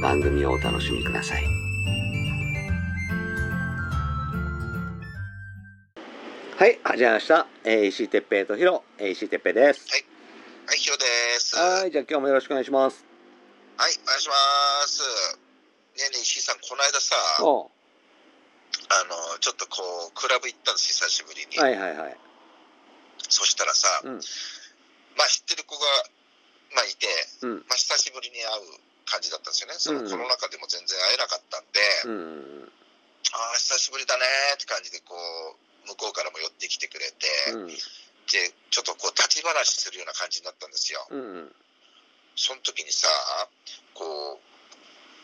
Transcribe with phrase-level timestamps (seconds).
[0.00, 1.44] 番組をお楽しみください。
[6.56, 7.46] はい、始まりました。
[7.64, 9.86] えー、石井哲平とヒロ、えー、石井哲平です。
[10.66, 11.04] はい、ヒロで
[11.38, 11.56] す。
[11.56, 13.04] は、はいい、じゃあ今日もよろしくお願いします。
[13.76, 14.34] お願いしま
[14.88, 15.02] す。
[15.02, 15.06] ね
[15.98, 17.70] えねえ、石井さん、この間さ、あお
[19.04, 21.58] の、ちょっとこう、クラブ行ったんです、久しぶりに。
[21.58, 22.16] はいはいはい。
[23.28, 24.20] そしたらさ、うん
[25.18, 25.84] まあ知ってる子が、
[26.74, 27.06] まあいて、
[27.42, 27.54] うん。
[27.68, 29.74] まあ久しぶりに会う感じだったんですよね。
[29.76, 32.10] そのコロナ禍でも全然会えなかったんで、う
[32.62, 32.72] ん。
[33.34, 37.66] ああ、久しぶりだねーって感じで、こう、向こうからも寄ってきてくれて、うん。
[37.66, 37.74] で、
[38.70, 41.02] ちょっとこう、立ち話するような感じになったんですよ。
[41.10, 41.54] うん。
[42.36, 43.08] その時にさ、
[43.94, 44.38] こう、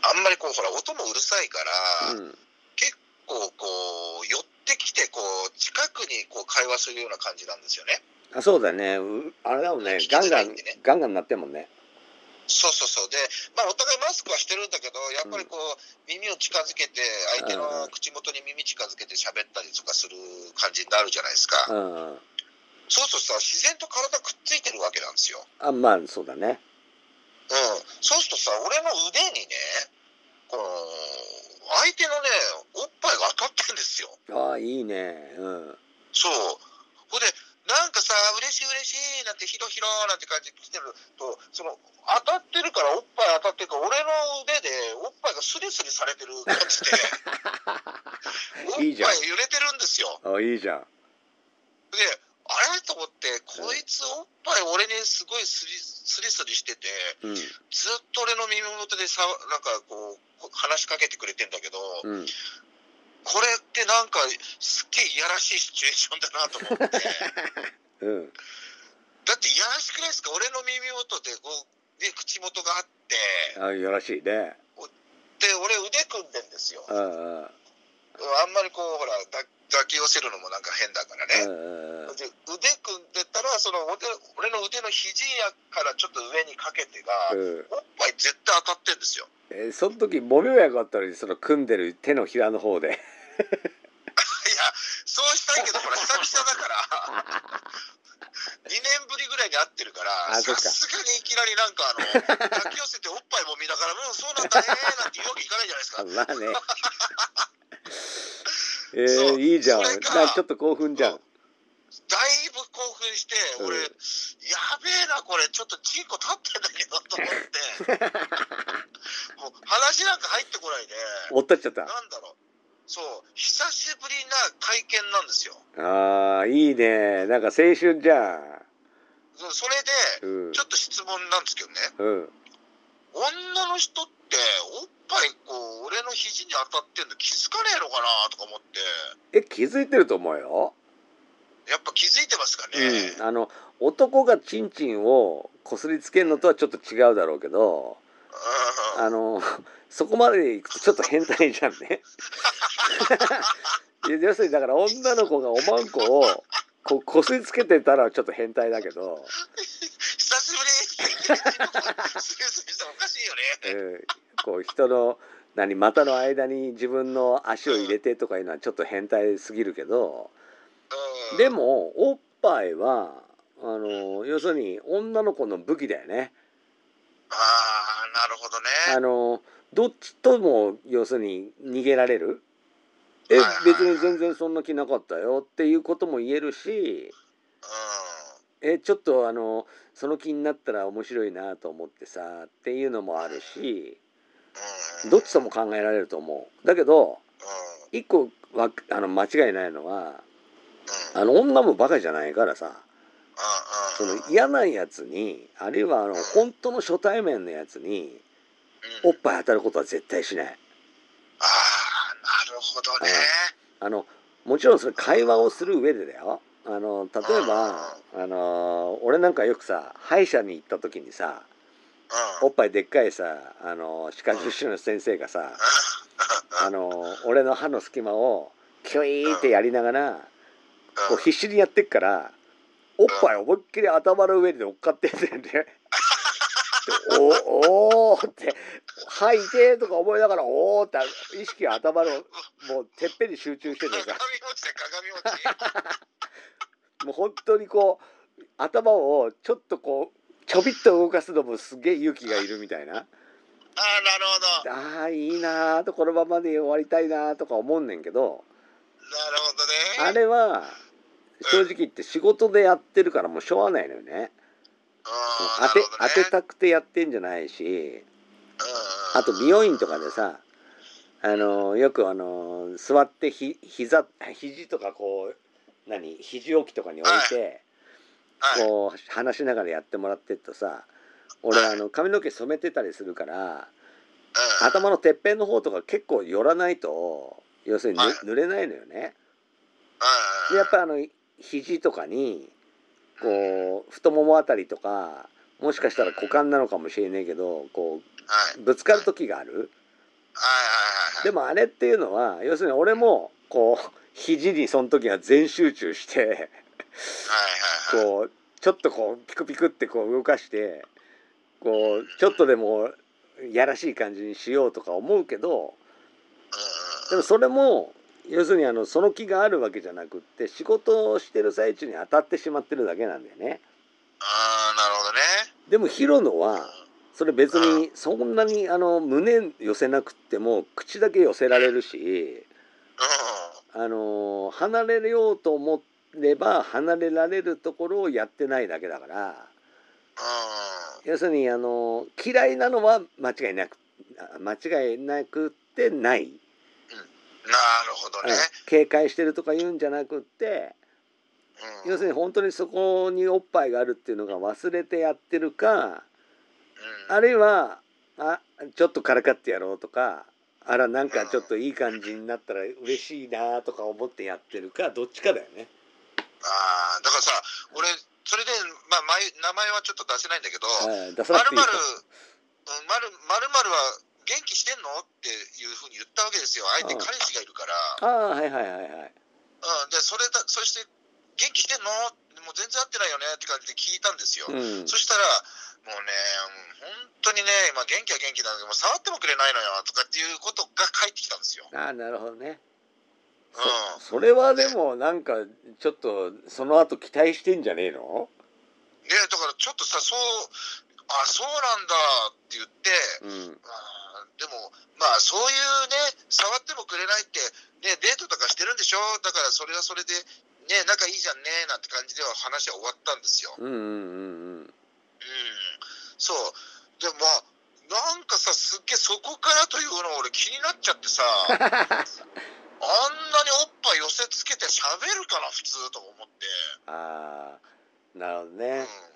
[0.02, 1.58] あんまりこう、ほら、音もうるさいか
[2.10, 2.38] ら、うん。
[3.26, 8.02] こう、寄ってきて、こう、近くにこう会話するような感じなんですよね。
[8.34, 8.98] あ、そうだね。
[8.98, 9.98] うあれだもんね。
[10.10, 11.68] ガンガン、ガンガンなってんもんね。
[12.46, 13.10] そうそうそう。
[13.10, 13.18] で、
[13.56, 15.76] まあ、お互いマスクはしてるんだけど、やっぱりこう、
[16.08, 17.02] 耳を近づけて、
[17.38, 20.16] 相手の口元に耳近づけて喋ったりとかする
[20.54, 21.56] 感じになるじゃないですか。
[21.68, 21.74] う
[22.14, 22.18] ん。
[22.88, 25.44] そうするとさ、自然と体くっついてるわけなんですよ。
[25.58, 26.60] あ、まあ、そうだね。
[27.50, 27.82] うん。
[28.00, 29.56] そうするとさ、俺の腕にね、
[30.48, 30.62] この、
[31.82, 32.28] 相手のね、
[32.74, 34.10] おっぱいが当たってるんですよ。
[34.30, 35.34] ああ、いいね。
[35.36, 35.78] うん。
[36.12, 36.32] そう。
[37.10, 37.26] ほんで、
[37.66, 41.78] なんかさ、嬉しい嬉しいなんて、ヒロヒロなんて感じで来てると、その、
[42.24, 44.10] 当たってるから、おっぱい当たってるから、俺の
[44.46, 44.70] 腕で
[45.02, 46.90] おっぱいがスリスリされてる感じで、
[48.70, 50.20] お っいいじゃんぱい揺れてるんですよ。
[50.22, 50.86] あ、いいじゃん。
[51.90, 52.80] で、あれ？
[52.82, 56.88] と思って、こいつおっぱい俺にすごいスリスリスリしてて、
[57.22, 57.34] うん。
[57.34, 57.50] ずっ
[58.12, 62.26] と俺の耳元でさ、なんかこう、話しかけてくれてんだけど、うん。
[63.26, 64.22] これってなんか、
[64.62, 67.02] すっげえいやらしいシチュエーションだなと思って。
[68.06, 68.32] うん。
[69.26, 71.66] だっていやらしくないですか俺の耳元でこう
[71.98, 74.54] で口元があってあ、よろしいね。
[75.42, 76.86] で俺腕組んでんですよ。
[76.88, 82.16] あんまりこうほらだ抱き寄せるのもなんか変だからね、うん。
[82.16, 84.06] で腕組んでたらその腕
[84.38, 87.66] 俺の腕の肘やからちょっと上にかけてが、うん。
[87.74, 92.96] おっぱい絶対当たってんですよえーその時揉めばよかったのにその組んでる手のひらの方でいや
[95.06, 96.76] そうしたいけどほら久々だから。
[98.66, 104.66] 2年ぶりぐらいに会ってるからさすがにいきなりなんかあの 抱き寄せておっぱいも見ながら「うんそうなんだね」
[104.98, 106.02] なんて言うわけいかないじゃないですか。
[106.02, 106.46] あまあね。
[108.94, 109.82] えー、いいじゃん。
[109.82, 111.20] なんかちょっと興奮じゃん。
[112.08, 113.66] だいぶ興奮して、うん。
[113.66, 113.82] 俺、や
[114.82, 118.16] べえな、これ、ちょっとチンコ立ってんだけどと思って、
[119.36, 120.94] もう話なんか入ってこないで、
[121.32, 121.84] おったっちゃった。
[121.84, 122.35] なんだろう、
[122.86, 123.04] そう、
[123.34, 124.30] 久しぶりな
[124.60, 125.54] 体験なんですよ。
[125.76, 127.26] あーいいね。
[127.26, 128.62] なんか青春じゃん。
[129.34, 129.74] そそれ
[130.22, 130.52] で、うん。
[130.52, 132.28] ちょっと質問なんですけどね、うん。
[133.12, 134.36] 女の人って、
[134.80, 138.78] おっぱい、こう、俺の肘に当たってんの気づかねえのかなとか思って、
[139.32, 140.72] え気づいてると思うよ、
[141.68, 143.14] やっぱ気づいてますかね。
[143.18, 147.98] うん、あの男がチンチンをこすりつけるのとはちょっと違うだろうけど。
[148.96, 149.04] うん。
[149.04, 149.42] あの
[149.90, 152.02] そこまでいくとちょっと変態じゃんね
[154.20, 156.44] 要するにだから女の子がおまんこを
[156.86, 159.24] こうこすりつけてたらちょっと変態だけど、
[159.56, 161.40] 久しぶり
[162.06, 163.74] おかしいよね。
[163.74, 164.04] うん、
[164.44, 165.18] こう人の
[165.56, 170.30] 何股の間に自分の足を入れてとかいうのはちょっと変態すぎるけど
[171.32, 173.14] うんでもおっぱいは
[173.62, 176.32] あの要するに女の子の武器だよね。
[177.30, 178.66] ああ、なるほどね。
[178.94, 179.42] あの
[179.76, 182.40] どっちとも要するに逃げられる？
[183.28, 183.36] え
[183.66, 187.12] 別に全然そんな気なかったよっていうことも言えるし
[188.62, 188.68] うん。
[188.70, 193.98] えちょっとあのその気になったら面白いなと思ってさっていうのもあるし
[195.04, 195.10] うん。
[195.10, 197.18] どっちとも考えられると思うだけど
[197.92, 197.98] うん。
[197.98, 200.22] 一個はあの間違いないのは
[201.14, 201.20] うん。
[201.20, 202.80] あの女もバカじゃないからさ
[203.98, 204.16] そうん。
[204.20, 208.25] の嫌なやつにあるいはあの本当の初対面のやつにうん
[209.04, 210.46] おっぱい当たることは絶対しない。
[210.46, 210.54] ああ、な
[212.52, 213.10] るほどね。
[213.80, 214.06] あの
[214.44, 216.40] もちろんそれ会話をする上でだよ。
[216.64, 221.42] あの例えばあの俺なんかよくさ歯医者に行った時にさ
[222.42, 222.48] うん。
[222.48, 225.52] おっぱいでっかいさあの歯科助手の先生がさ
[226.64, 228.50] あの俺の歯の隙間を
[228.82, 230.20] キュイーってやりながら
[231.08, 232.32] こう必死にやってっから
[232.98, 235.66] おっぱい思いっきり頭の上に乗っかってんだよね。
[236.86, 238.54] でおおーって
[239.08, 240.98] 吐いてとか思いながらおおって
[241.40, 242.20] 意識が頭のも
[242.82, 244.16] うてっぺんに集中してて鏡さ
[244.48, 245.10] 餅で鏡
[247.00, 247.06] 餅。
[247.06, 247.98] もう本当にこ
[248.38, 254.24] う頭をちょっとこうちょびっと動かすのもすげえ勇気がいるみたいなああ、なる
[254.64, 255.02] ほど。
[255.02, 258.34] あーいいなーとこのままで終わりたいなーとか思うねんけどなる
[259.98, 260.08] ほどね。
[260.08, 260.64] あれは
[261.42, 264.32] 正直言って仕事でやってるからもうしょうがないのよね。
[265.06, 265.84] うん当てね。
[265.98, 270.40] 当てたくてやってんじゃないしうんあと美容院とかでさ
[271.22, 277.62] あのよくあの座ってひ膝肘とかこう何肘置きとかに置いて、
[278.38, 278.66] はい。
[278.66, 280.84] こう話しながらやってもらってるとさ
[281.42, 283.68] 俺あの髪の毛染めてたりするから
[284.62, 289.14] うん頭のてっぺんの方とか結構寄らないと要するに濡れないのよね。
[290.50, 291.06] うんでやっぱりあの
[291.40, 292.48] 肘とかに
[293.20, 295.28] こう太ももあたりとか
[295.60, 298.60] もしかしたら股間なのかもしれないけどこはい。
[298.60, 299.70] うぶつかる時がある。
[301.24, 306.50] でもあれっていうのは要するに俺もこう肘にその時は全集中して。
[307.90, 310.84] こうちょっとこうピクピクってこう動かして
[311.60, 312.90] こうちょっとでも
[313.52, 315.74] やらしい感じにしようとか思うけど
[317.04, 317.92] うんでもそれも
[318.28, 323.60] 要するにあのその気があるわけじゃなくって仕事をしてる最中に当たってしまってるだけなんだよね。
[324.20, 325.18] ああ、なるほどね。
[325.68, 326.66] でもヒロノは
[327.14, 332.44] それ別にそんなにあの胸寄せなくっても口だけ寄せられるし
[333.74, 333.82] うん。
[333.82, 335.82] あの離れようと思
[336.14, 341.10] れば離れられるところをやってないだけだからうん。
[341.10, 343.76] 要するにあの嫌いなのは間違いなく
[344.18, 346.30] あ間違いなくってない、な
[347.52, 348.36] るほどうんね。
[348.66, 350.74] 警戒してるとか言うんじゃなくって
[351.84, 351.90] うん。
[351.90, 356.02] 要するに本当にそこにおっぱいがあるっていうのが忘れてやってるか
[357.08, 357.78] うんあるいは
[358.18, 358.40] あ
[358.74, 360.24] ちょっとからかってやろうとか
[360.68, 365.68] あらなんかちょっといい感じになったら嬉しいなとか思ってやってるかどっちかだよね。
[366.42, 367.30] ああ、だからさ、
[367.74, 367.88] 俺、
[368.24, 368.50] それで、
[368.90, 370.66] まあ、前名前はちょっと出せないんだけど、
[372.66, 374.90] まるまるは元気してんの？
[375.00, 376.66] っていうふうに言ったわけですよ。
[376.82, 377.64] 相手うん彼氏がいるか
[378.02, 378.34] ら。
[378.34, 379.14] ああはいはいはいはい。
[379.14, 380.84] うん、で、それだ、そして、
[381.38, 381.90] 元気してんの？
[382.44, 384.46] もう全然会ってないよねって感じで聞いたんですよ。
[384.50, 385.24] うんそしたら、
[385.88, 386.12] もうね、
[386.82, 391.70] 本当にね、今元気は元気なんだけど、触ってもくれないのよとかっていうことが返ってきたんですよ。
[391.72, 392.58] ああなるほどね。
[393.54, 394.00] うん。
[394.02, 395.34] そそれはでもなんか
[395.78, 398.28] ちょっとその後期待してんじゃねえの？
[399.08, 400.18] で、だからちょっとさ、そう、
[401.08, 401.94] あ、そうなんだ
[402.30, 402.90] って言って、
[403.22, 403.60] うん
[404.38, 405.96] でも、まあ、そういうね、
[406.28, 407.40] 触ってもくれないって、
[407.82, 408.98] ね、デートとかしてるんでしょ？
[409.22, 410.12] だからそれはそれで、
[410.68, 413.54] ね、仲いいじゃんね、なんて感じでは話は終わったんですよ。
[413.58, 413.84] うんうんうんう
[414.60, 414.60] ん。
[414.60, 414.74] うん。
[416.18, 416.36] そう。
[417.00, 417.44] でもまあ、
[417.88, 426.46] なんかさ、すっげえそこからというの俺気になっちゃってさ、 あんなにおっぱい寄せつけて喋るかな、普通と思って。
[426.86, 428.58] ああなるほどうん。
[428.58, 428.66] ね。
[428.80, 429.15] うん。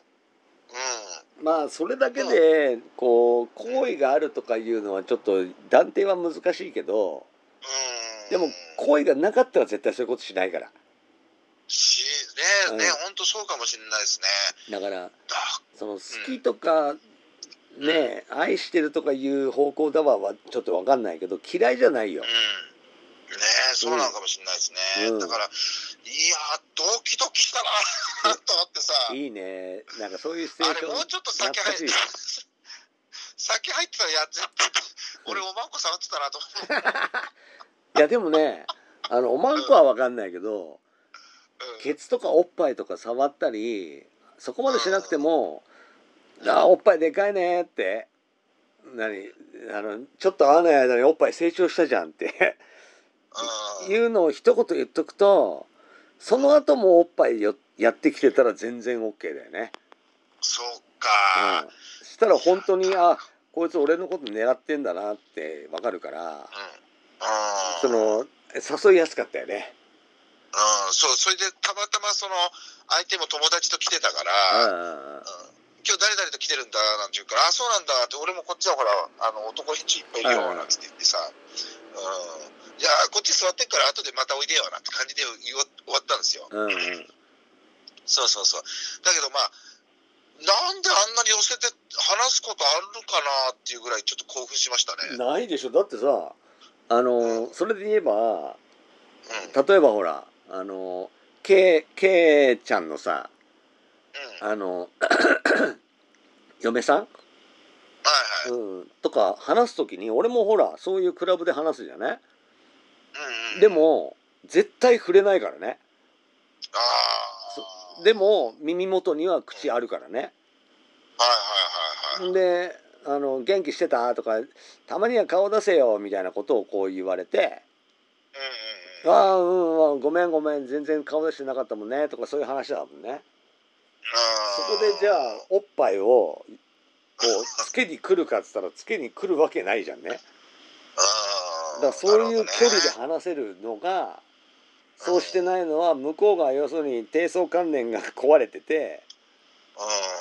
[1.43, 7.27] まあそれだけでこう好意があるとかいうのはちょっと断定は難しいけど
[8.29, 8.31] うん。
[8.31, 10.71] でも好意がなかったら絶対そういうことしないから
[11.67, 12.05] し、
[12.71, 14.21] ね、ね、うん本当そうかもしれないです
[14.69, 14.79] ね。
[14.79, 15.11] だからだ
[15.75, 16.95] その好きとか
[17.79, 22.29] ね愛してるとかいう方向だわはちょっと分かんないけど嫌いじゃないようん。
[22.29, 22.35] ね
[23.75, 25.09] そうなのかもしれないですね。
[25.09, 27.71] うんだから、いやー、ドキドキしたな
[28.47, 29.85] と思ってさ、いいね。
[29.99, 31.87] なんかそういうシチュエあーションれもうちょっと先入って
[33.37, 34.53] 先入ってたらやっちゃって、
[35.27, 36.83] 俺おまんこ触ってたなと思っ
[37.95, 37.99] て。
[37.99, 38.67] いやでもね
[39.09, 40.79] あのおまんこは分かんないけど
[41.61, 41.81] うん。
[41.83, 44.07] ケツとかおっぱいとか触ったり
[44.39, 45.65] そこまでしなくても
[46.43, 48.07] 「あーおっぱいでかいね」って。
[48.95, 49.31] 何
[49.73, 52.57] あのちょっと会わない間におっぱい成長したじゃんって。
[53.87, 53.93] うん。
[53.93, 55.67] いうのを一言言っとくと
[56.19, 59.73] その後もおっぱいよやってきてたら全然 OK だよね。
[60.43, 61.69] そううんか。、
[62.05, 63.17] したら本当にあ
[63.53, 66.35] こいつ俺のこと狙ってんだなってわかるからうん。
[66.37, 66.47] うん。
[67.81, 68.27] その
[68.91, 69.73] 誘いやすかったよね
[70.53, 72.35] うん、そう、それでたまたまその、
[72.91, 75.23] 相手も友達と来てたかうら、んうん
[75.81, 78.93] 今日誰々と来てるんだなんて言うから、あ、そうなんだって、俺もこっちはほら、
[79.25, 82.77] あの、男返事いっぱいいるよ、なんて言ってさ、うん。
[82.77, 85.65] いや、こっち座ってっから後でまたおいでよ、なんて感じで終わ
[86.01, 86.49] ったんですよ。
[86.51, 87.20] うんうん
[88.11, 88.63] そうそうそう。
[89.07, 89.51] だけどまあ、
[90.43, 95.17] なんであんなに寄せて話すことあるかなっていうぐらいちょっと興奮しましたね。
[95.17, 96.33] ないでしょだってさ
[96.89, 99.67] あのうんそれで言えばうん。
[99.67, 101.11] 例えばほらあの
[101.43, 103.31] K, K ちゃんのさ
[104.41, 104.47] うん。
[104.47, 104.89] はいあの
[106.61, 107.05] 嫁さん、は
[108.47, 108.51] い。
[108.51, 112.11] うん、とか話す時に俺もほらそういうクラブで話すじゃない？
[112.11, 113.61] うんうん。
[113.61, 115.79] で、も絶対触れないからね
[116.73, 116.81] ああ。
[118.05, 121.35] でも耳元には口あるからねはいは
[122.23, 122.33] いはいはい。
[122.33, 122.77] で
[123.07, 124.41] あの「元気してた?」とか
[124.87, 127.63] 「たまには顔出せよ」みたいなことをこう言われて
[129.05, 129.21] 「うんうんうん。
[129.21, 133.23] ああうんうんごめんごめん全然顔出してなかったもんね」とかそういう話だもんね
[134.57, 136.47] そこでじゃあおっぱいをこ
[137.27, 140.21] うつけに来るかっつったらつけに来るわけないじゃんね
[140.97, 144.21] あだからそういう距離で話せるのが
[145.03, 149.03] そうしてないのは向こうが要するに低層観念が壊れてて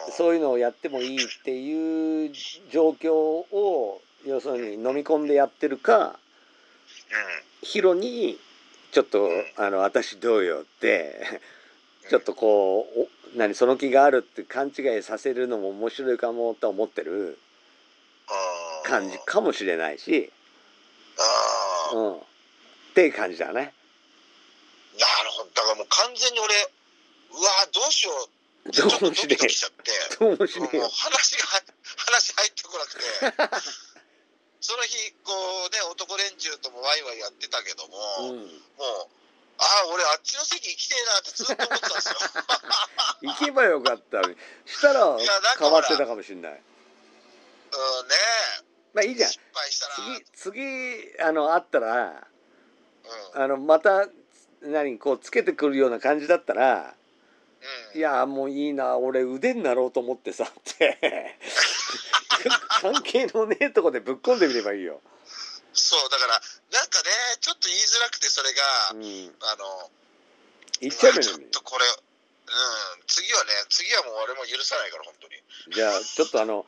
[0.08, 0.14] うん。
[0.14, 2.32] そういうのをやってもいいっていう
[2.72, 6.16] 状況を要するに飲み込んでやってるかうん。
[7.62, 8.40] ヒロに
[8.94, 11.42] ちょっと「あの私どうよ」って
[12.10, 17.38] ちょっとこうお何その気があるって勘違いさせるのも面白いかもと思ってる
[18.82, 18.90] うん。
[18.90, 20.32] 感じかもしれないし。
[21.92, 22.20] うん、っ
[22.94, 23.74] ていう感じだね。
[25.80, 26.52] もう完全に俺、
[27.32, 28.72] うわどうしよう。
[28.72, 29.92] ちょっとドキドキしちゃって。
[30.20, 30.92] どうもう。
[30.92, 31.64] 話が入
[31.96, 33.60] 話入ってこなくて
[34.60, 35.32] その日こ
[35.68, 38.50] うね男連中ともワイワイやってたけども、うん、もう
[39.58, 42.16] ああ俺あっちの席行きてえなってずっと思ってたんですよ
[43.22, 44.22] 行けばよかった
[44.66, 45.18] したら
[45.58, 46.52] 変わってたかもしれない。
[46.52, 48.16] うんね
[48.94, 49.30] まあいいじゃん。
[49.32, 52.28] 失敗したら次次あの会ったら
[53.36, 54.08] うんあのまた
[54.64, 56.96] 何こうつけてくるような感じだったら
[57.94, 61.38] 「うんいやもういいな俺腕になろうと思ってさ」って
[62.82, 65.02] 関係のねえとこでぶっ込んでみればいいよ。
[65.74, 66.34] そうだから
[66.72, 68.62] なんかねちょっと言いづらくてそれが、
[68.94, 69.00] うん、
[69.42, 69.90] あの
[70.82, 71.40] 言っちゃえばいいちょっ。
[71.52, 75.36] とこれうん次はね次はもう俺も許さないから本当に
[75.74, 76.66] じゃあちょっとあの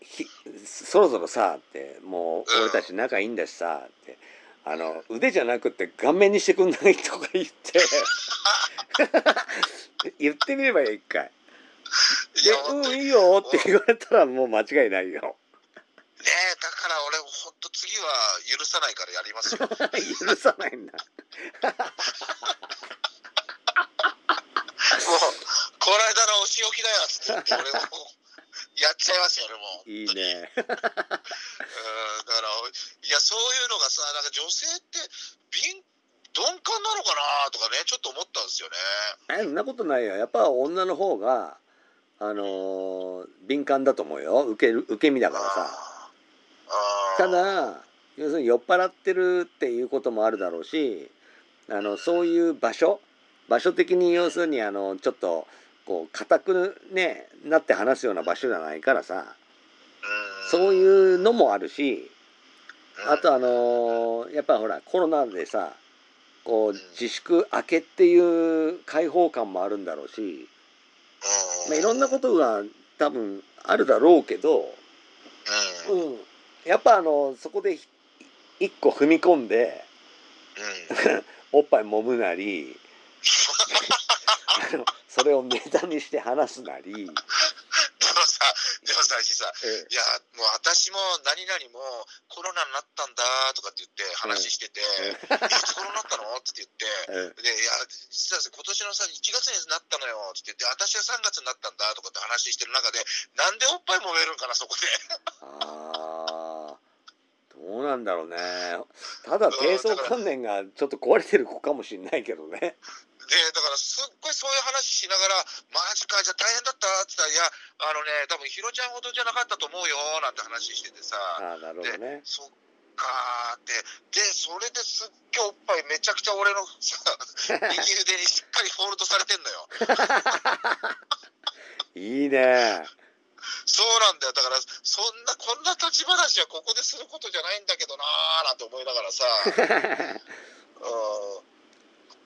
[0.00, 0.26] ひ
[0.64, 3.97] そろそろさってもううん俺たち仲いいんだしさって
[4.70, 7.80] あの腕じゃなくて顔面にしてくんないとか言って
[10.20, 11.30] 言ってみればいいよ一回。
[12.34, 15.36] でいや「うんいいよ」って言われたらもう間違いないよ。
[16.20, 18.04] ねえだから俺本当次は
[18.58, 19.68] 許さないからやりますよ
[20.28, 20.92] 許さないんだ。
[25.08, 25.18] もう、
[25.78, 27.78] この間のお仕置きだよっつって、俺も、
[28.80, 29.82] やっちゃいますよ、俺も。
[29.86, 30.24] いい本当に。
[30.24, 30.50] うん、ね。
[30.56, 30.78] だから、い
[33.10, 34.98] や、そういうのがさ、なんか女性って、
[35.50, 35.84] 敏、
[36.34, 38.76] 鈍感なのかなとかね、ちょっと思ったんですよね。
[39.40, 40.16] えそんなことないよ。
[40.16, 41.58] やっぱ女の方が
[42.20, 44.42] あのー敏感だと思うよ。
[44.42, 45.70] 受ける受け身だからさ。
[47.16, 47.80] た、だ
[48.16, 51.10] 要するに酔っ払ってるっていうこともあるだろうし
[51.70, 53.00] あのそういう場所
[53.48, 55.46] 場所的に要するにあのちょっと
[55.88, 59.24] こう固くねなって話すような場所じゃないからさ。
[60.04, 62.10] うん、そういうのもあるし
[63.04, 65.72] うん、あとあのーやっぱほらコロナでさ
[66.44, 72.62] こう自粛明けっていう開放感もあるんだろうし、うん、まあ、いろんなことが
[72.98, 74.64] 多分あるだろうけど、
[75.90, 76.16] うん、
[76.64, 77.88] やっぱあのそこでひ
[78.60, 79.84] 一個踏み込んで
[81.52, 82.76] おっぱい揉むなり
[84.72, 84.84] あの
[85.18, 88.38] それをネタにして話すなり、でもさ、
[88.86, 90.02] でもさ、さ、えいや、
[90.38, 93.22] もう私も何々もコロナになったんだ
[93.58, 96.38] とかって言って話してて、うんいつコロナになったの？
[96.38, 96.86] って言って、
[97.34, 97.74] えで、いや、
[98.10, 103.02] 実は今年のさ、1月になったのよって言って、私は3月になったんだとかって話してる中で、
[103.34, 104.86] なんでおっぱい揉めるんかな、そこで。
[105.42, 106.78] ああ
[107.58, 108.36] どうなんだろうね。
[109.24, 112.76] ただ低層観念がちょっと壊れてる子かもしれないけどね
[113.28, 115.44] で、だからすっごいそういう話しながら、
[115.76, 117.44] マジか、じゃあ大変だったって言ったら、いや、
[117.92, 122.50] あのね、多分ひろちゃんほどじゃなかったと思うよなんて話しててさ、ああなるほどねそっ
[122.96, 123.72] かーって、
[124.16, 126.96] で、それですっげえおっぱいめちゃくちゃ俺のさ、
[127.68, 129.68] 右腕にしっかりフォールドされてんのよ。
[131.94, 132.84] いいね
[133.66, 134.32] そうなんだよ。
[134.32, 139.24] だから、そんな、こんな立ち話はここですることじゃないんだけどなーなんて思いながらさ。
[140.80, 141.47] うん。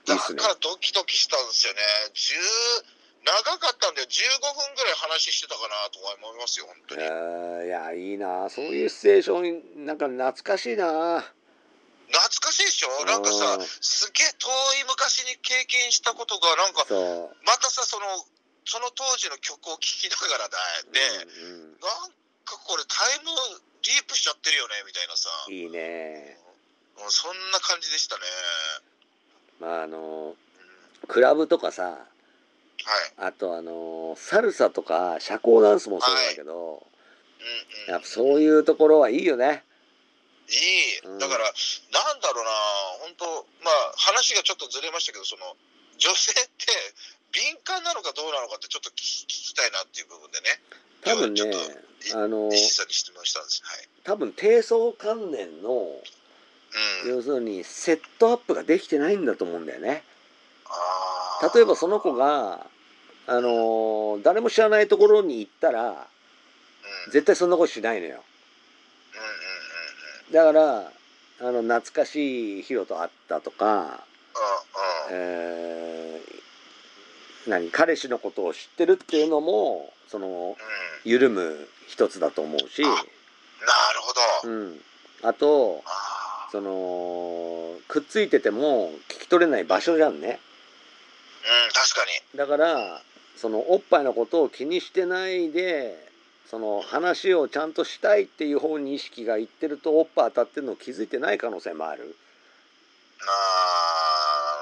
[0.05, 1.79] だからドキドキしたんですよね。
[2.13, 2.85] 10
[3.23, 4.07] 長かったんで15
[4.41, 7.03] 分ぐらい話してたかなと思いますよ、本当に。
[7.03, 11.23] えーいやいいなそういうシチュエーションなんか懐かしいな
[12.11, 13.05] 懐かしいでしょ？
[13.05, 14.49] なんかさうん、すげえ遠
[14.83, 16.85] い昔に経験したことが、なんか、
[17.47, 18.05] またさ、その、
[18.65, 20.57] その当時の曲を聴きながらだ、
[20.91, 20.99] で、
[21.41, 22.11] うんなん
[22.45, 23.31] かこれタイム
[23.81, 25.29] リープしちゃってるよね、みたいなさ。
[25.47, 26.37] うんいいね
[26.99, 28.21] うんそんな感じでしたね。
[29.59, 33.27] まああのうんクラブとかさはい。
[33.27, 37.91] あとあのサルサとか社交ダンスもそうだけど、うんうん。
[37.91, 39.63] やっぱそういうところはいいよね
[40.49, 42.51] いい、うんだから、なんだろうな、
[42.99, 43.25] 本当、
[43.63, 45.55] まあ、話がちょっとずれましたけど、その
[45.97, 46.67] 女性って
[47.31, 50.59] 敏感なのかどうなのかって、ちょっと聞き聞きたいなっていう部分でね、
[51.03, 51.41] 多分ね
[52.13, 52.49] あの。
[52.49, 52.59] はい。
[54.03, 55.87] 多分低層関連の
[57.05, 57.15] うん。
[57.15, 60.03] 要するにセットアップができてないんだと思うんだよね
[61.53, 62.65] 例えばその子、が
[63.27, 66.07] あの誰も知らないところに行ったら
[67.05, 68.21] うん、絶対そんなことしないのよ。
[70.33, 74.05] だからあの懐かしいヒロと会ったとか。
[75.11, 76.43] えー
[77.47, 80.55] 何彼氏のことを知ってるっていうのもそのうん。
[81.03, 82.95] 緩む一つだと思うし、なる
[83.99, 84.49] ほど。
[84.49, 84.81] うん、
[85.21, 86.12] あとあ
[86.53, 90.37] そのくっついてても聞き取れない場所じゃんねーうん、
[91.73, 92.37] 確かに。
[92.37, 93.01] だから
[93.35, 95.97] そのおっぱいのことを気にしてないで
[96.45, 102.15] その話をちゃんとしたいっていう方に意識がいってるとおっぱい当たってるのを気づいてない可能性もある、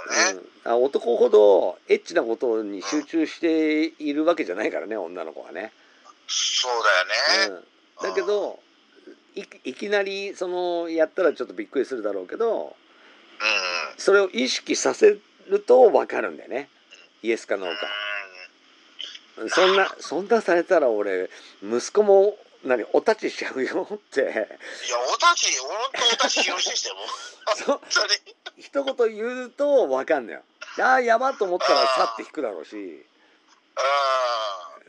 [0.07, 0.41] あーね。
[0.65, 5.73] うん、あ男ほどエッチなことに集中しているわけじゃないからね女の子はね、
[6.27, 6.71] そう
[7.41, 7.63] だよね。
[7.99, 8.59] うん、だけど
[9.35, 12.73] いいきなりそのやったらちょっとびっくりするだろうけどうん。
[13.97, 15.17] それを意識させ
[15.49, 16.69] ると分かるんだよね
[17.23, 17.73] イエスかノーう
[19.45, 19.49] ん。
[19.49, 19.55] か。
[19.55, 21.29] そんなそんなされたら俺
[21.63, 27.57] 息子も何お立ちしちゃうよっていや、おたち、本当おたちよろしいでしたよ、もう。
[27.57, 28.95] そう本当に。
[28.95, 30.41] 一言言うと分かんのよ。
[30.79, 33.05] ああやばと思ったらさって引くだろうし
[33.75, 33.81] あ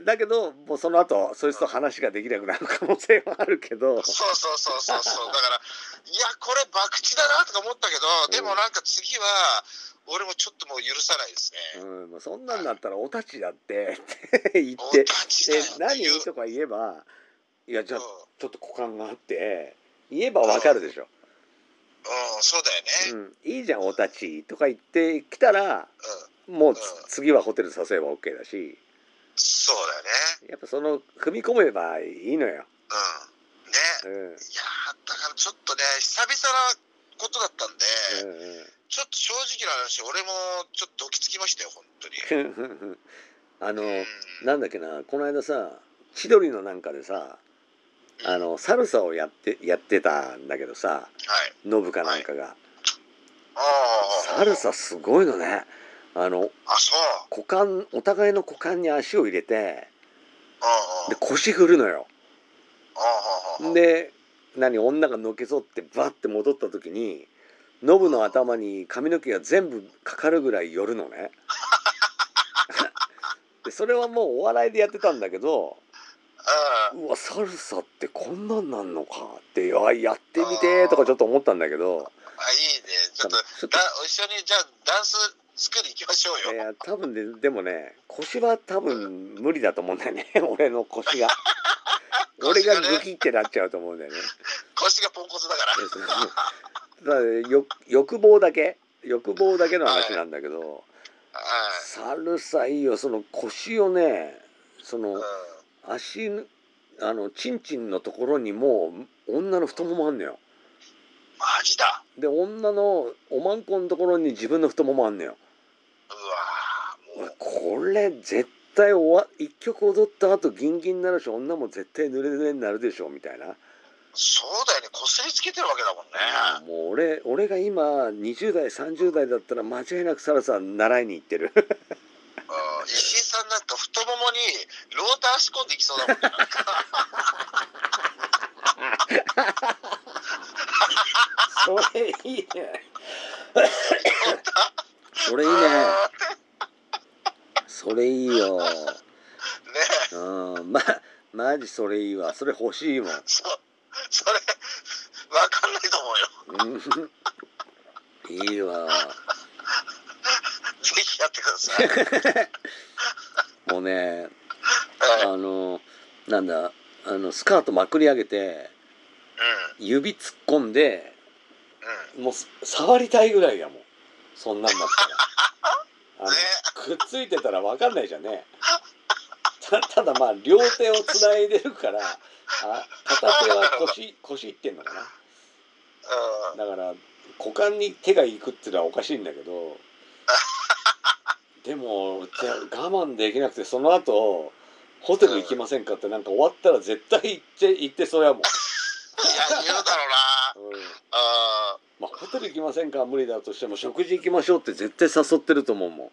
[0.04, 5.26] だけどもうその後そいつと話ができなくなる可能性はあるけどあ、そうそうそうそうそう。
[5.28, 9.24] だから、いや、これ博打だなとか思ったけど、でもなんか次は、
[10.06, 11.82] 俺もちょっともう許さないですね。
[12.12, 16.02] うん、そんなんだったらお立ちだってって言っておたちだ「えよって何?
[16.02, 17.04] いう」とか言えば
[17.68, 18.06] 「いやじゃあうん
[18.38, 19.76] ちょっと股間があって」
[20.10, 21.06] 言えば分かるでしょ。
[22.04, 23.32] うん、そうだよね。
[23.44, 25.88] うん、いいじゃんお立ちとか言ってきたら
[26.48, 28.76] うん、もうつうん次はホテル誘えば OK だし
[29.36, 30.50] そうだよね。
[30.50, 32.64] やっぱその踏み込めばいいのよ。
[32.64, 33.72] うん。
[33.72, 33.78] ね。
[34.04, 36.76] うんいやーだからちょっとね、久々な
[37.18, 37.84] ことだったんで、
[38.24, 40.28] うんうんちょっと正直な話、俺も
[40.74, 42.96] ちょっとドキつきましたよ、本当に。
[43.60, 44.04] あのうん、
[44.44, 45.78] なんだっけなこの間さ
[46.14, 47.38] 千鳥のなんかでさ
[48.24, 51.08] あのサルサをやってやってたんだけどさは
[51.64, 51.68] い。
[51.68, 52.48] ノブかなんかが、
[53.54, 53.60] あ
[54.34, 54.36] あ。
[54.36, 55.64] サルサすごいのね
[56.14, 56.94] あのあ、そ
[57.30, 57.40] う。
[57.40, 59.88] 股間お互いの股間に足を入れて。
[61.08, 62.06] で腰振るのよ。
[63.74, 64.12] で
[64.56, 67.26] 何女がのけぞってバッて戻った時に
[67.82, 71.30] ノブの頭に髪の毛が全部かかるぐらい寄るのね。
[73.64, 75.78] でそれはもうお笑いでやってたんだけど
[76.94, 82.82] うわサルサってこんなんなんのかってあやってみてとかちょっと思ったんだけどあ、いいね。
[83.14, 86.64] ちょっと、ちょっとだ一緒にじゃあダンススクール行きましょうよ。
[86.64, 91.28] いや多分ででもね腰は多分無理だと思うんだよね 俺の腰が。
[92.42, 94.18] 俺がグキってなっちゃうと思うんだよね。
[94.74, 95.64] 腰がポンコツだか
[97.04, 97.14] ら。
[97.14, 100.82] だからよ欲望だけ欲望だけの話なんだけど、
[101.32, 101.42] はい。
[101.80, 104.40] サルサいいよその腰をね
[104.82, 105.22] そのうん。
[105.86, 106.28] 足
[107.00, 108.92] あのチンチンのところにも
[109.28, 110.40] う女の太ももあんのよ
[111.38, 112.02] マジだ。
[112.18, 115.36] で女のおまんこのところに自分の太ももあんのよ。
[117.38, 123.54] これ絶対終わ一曲踊った後ギンギンになるし女も絶対濡れ濡れになるでしょみたいな
[124.14, 124.88] そうだよね。
[124.92, 126.10] こすりつけてるわけだもんね。
[126.68, 131.64] もう俺俺が今20代30代だったら間違いなくサルサ習いに行ってるうん。
[132.84, 134.36] 石井さんなんか太ももに
[134.96, 136.30] ローター仕込んでいきそうだもんね。
[141.64, 142.84] それいいね
[145.14, 145.56] それいいね
[147.72, 148.58] それいいよ。
[148.58, 148.66] ね
[150.12, 150.72] うん。
[150.72, 150.80] ま
[151.32, 152.34] 前マジそれいいわ。
[152.34, 153.08] それ欲しいもん。
[153.24, 153.48] そう。
[154.10, 155.98] それ、わかんないと
[156.58, 157.10] 思うよ。
[158.28, 158.52] うん。
[158.52, 158.88] いいわ。
[160.82, 162.50] ぜひやってください。
[163.72, 164.28] もうね
[164.98, 165.22] はい。
[165.22, 165.80] あの
[166.28, 166.72] なんだ
[167.06, 168.70] あのスカートまくり上げて
[169.78, 171.14] 指突っ込んで
[172.18, 172.18] うん。
[172.18, 172.24] うん。
[172.24, 173.82] もうす触りたいぐらいやもん。
[174.36, 175.16] そんなんだったら。
[176.20, 176.36] あのね
[176.82, 178.44] くっついてたら分かんないじゃんね
[179.70, 185.00] たただまあ両手をつないでるからあ片手は腰腰いってんのかな。
[185.00, 186.58] うん。
[186.58, 186.94] だから
[187.38, 189.76] 股間に手がいくっていうのはおかしいんだけど
[191.64, 192.54] でもじゃあ
[192.88, 194.52] 我慢できなくてその後
[195.00, 198.48] ホテル行きませんかってなんか終わったら絶対行って行ってそうやもん、いや、
[199.64, 200.04] 言うだろ
[200.60, 200.76] うな。
[200.76, 200.82] うん。
[201.12, 202.98] あまあ、ホテル行きませんか？
[202.98, 206.10] は無理だとしても食事行きましょうって絶対誘ってると思うもん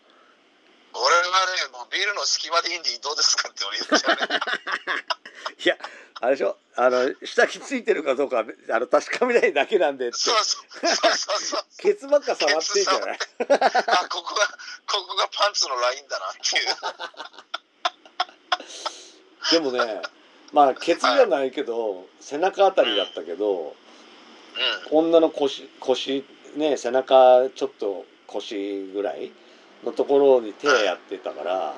[0.93, 1.29] 俺はね、
[1.71, 4.39] もうビルの隙間でいいんでどうですかって俺言っちゃうね。
[5.63, 5.77] いや
[6.21, 6.57] あれでしょ？
[6.75, 11.63] あの下着ついてるかどうかあの確かめないだけなんでってそうそうそうそうそう。
[11.77, 13.19] ケツばっか触ってんじゃない？
[13.19, 14.47] あ、ここが、
[14.87, 16.75] ここがパンツのラインだなっていう。
[19.51, 20.01] でもね
[20.51, 23.75] まあケツじゃないけど背中あたりだったけど
[24.91, 25.09] うん。
[25.09, 26.25] 女の腰腰
[26.55, 29.31] ね背中ちょっと腰ぐらい
[29.83, 31.75] のところに手やってたから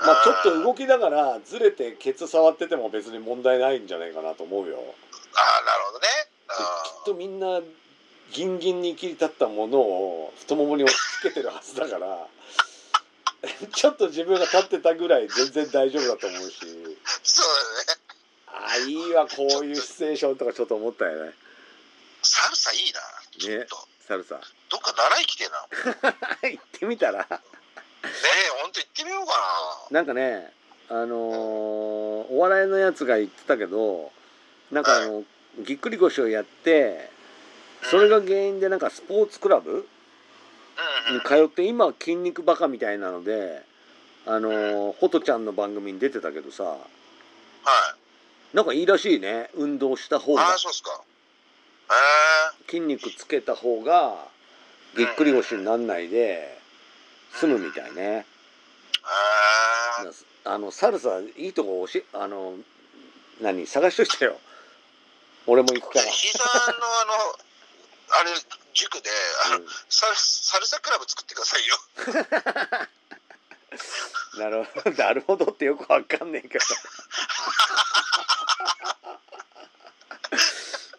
[0.00, 4.76] まあちょっと動きながらずれてケツ触ってても別に問題ないんじゃないかなと思うよ。
[5.34, 6.06] ああ、なるほどね。
[6.48, 7.60] できっとみんな
[8.32, 12.26] ギンギンに切り立ったものを太ももに押し付けてるはずだから
[13.72, 16.56] ちょっと自分が立ってたぐらい全然大丈夫だと思うし
[17.22, 17.46] そう
[17.86, 18.00] だね。
[18.46, 21.32] ああいいわこういうシチュエーションとかちょっと思ったよね
[22.22, 23.00] サルサいいな。
[23.38, 23.93] ちょっと。
[24.06, 24.34] サルサ
[24.70, 26.48] どっか習い来てえな。
[26.48, 27.34] ね 行ってみたらえ、
[28.60, 29.32] ほんと行ってみようか
[29.90, 30.52] なんかね
[30.90, 31.10] あのー
[32.30, 34.12] お笑いのやつが言ってたけど
[34.70, 35.24] なんかあの
[35.60, 37.10] ぎっくり腰をやって
[37.90, 39.88] それが原因でなんかスポーツクラブ。
[41.12, 43.62] に通って今は筋肉バカみたいなので
[44.26, 48.56] あのーホトちゃんの番組に出てたけどさはい。
[48.56, 51.00] なんかいいらしいね運動した方がああ、そうっすか。
[51.90, 54.26] へ筋肉つけた方が
[54.96, 56.58] ぎっくり腰になんないで
[57.32, 58.26] 済むみたいね。
[60.46, 62.54] あのサルサいいとこ教えあの
[63.40, 64.38] 何探しといてよ。
[65.46, 66.38] 俺も行くから、石井さ
[66.72, 67.12] んのあの、
[68.20, 68.30] あれ、
[68.72, 69.10] 塾で、
[69.46, 71.76] あの、うサルサルサクラブ作ってくださいよ。
[74.36, 74.90] ん、 なるほど。
[74.92, 76.64] なるほどってよくわかんねえけど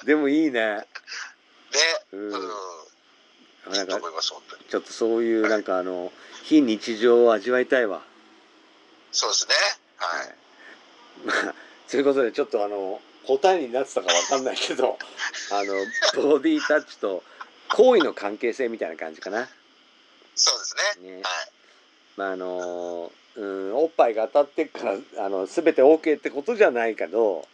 [0.05, 0.85] でもいいねね。
[2.11, 2.41] うんうん。
[4.69, 6.11] ちょっとそういうなんかあの
[6.43, 8.03] 非日常を味わいたいわ
[9.11, 9.53] そうですね。
[9.97, 10.17] は。
[10.17, 10.31] はいい
[11.25, 11.55] まあ
[11.89, 14.99] ということでちょっとあの答えになってたかわかんないけど
[15.51, 15.73] あの
[16.21, 17.23] ボディタッチと
[17.69, 19.49] 行為の関係性みたいな感じかな。
[20.35, 21.11] そうですね。
[21.15, 21.23] ねはい。
[22.17, 27.47] まああのうん、おっぱいが当たってっからあの全て OK ってことじゃないけどはい。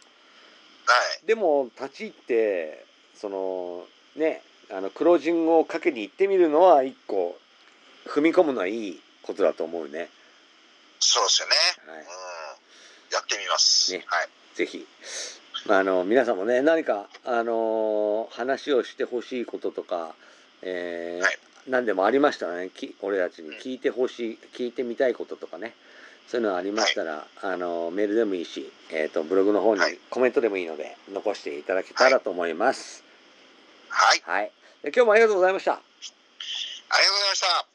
[1.26, 3.84] でも立ち入ってその
[4.16, 7.36] ねあの黒人をかけに行ってみるのは一個
[8.06, 10.08] 踏み込むのはいいことだと思うね。
[10.98, 11.54] そうですよね。
[11.92, 12.06] はいうん。
[13.12, 13.92] やってみます。
[13.92, 14.28] ねはい。
[14.56, 14.86] ぜひ、
[15.66, 20.14] まあ、あの皆さんもね何か、あの話をしてほしいこととか、
[20.62, 25.74] えーはい何でもありましたらねき俺たちに聞いてほしい聞いてみたいこととかね
[26.28, 33.04] そういうのありましたら、あのメールでもいいし、えー、とブログの方にはいコメントでもいいので残していただけたらと思います。
[33.88, 34.22] はい。
[34.24, 35.72] はい、で今日もありがとうございました。
[35.72, 37.71] ありがとうございました。